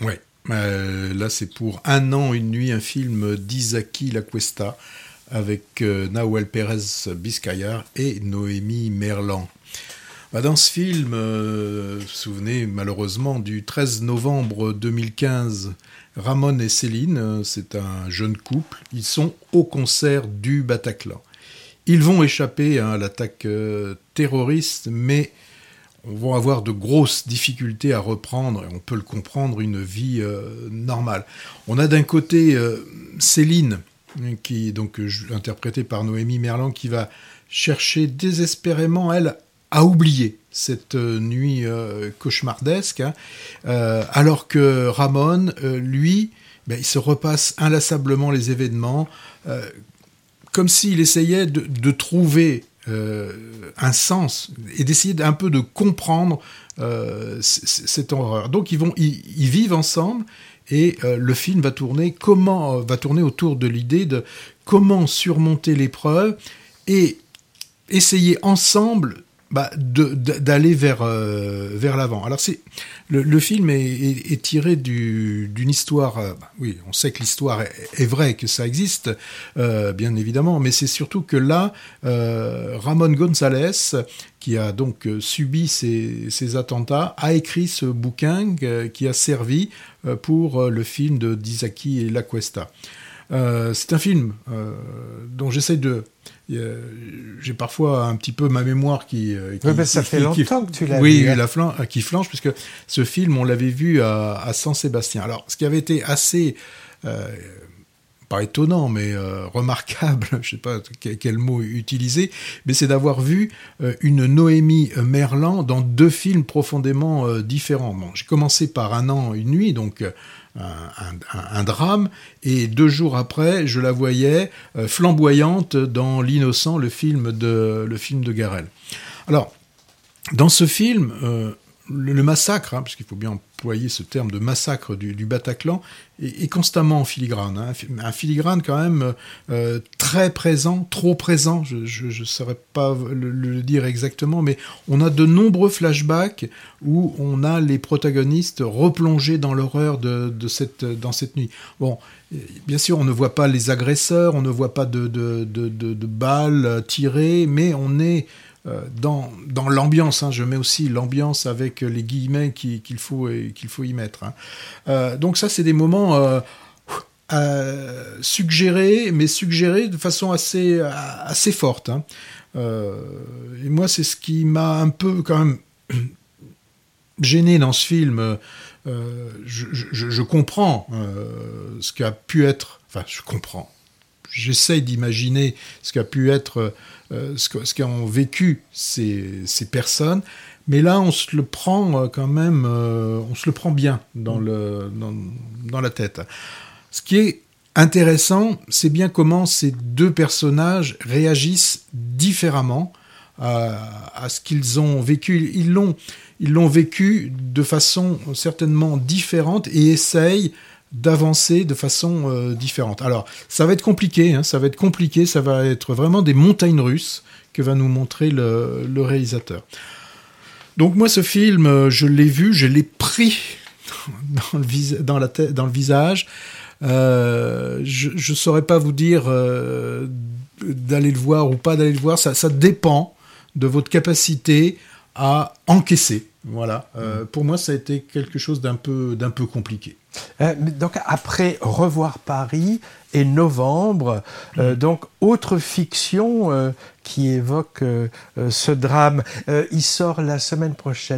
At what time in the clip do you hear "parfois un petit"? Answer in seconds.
97.54-98.32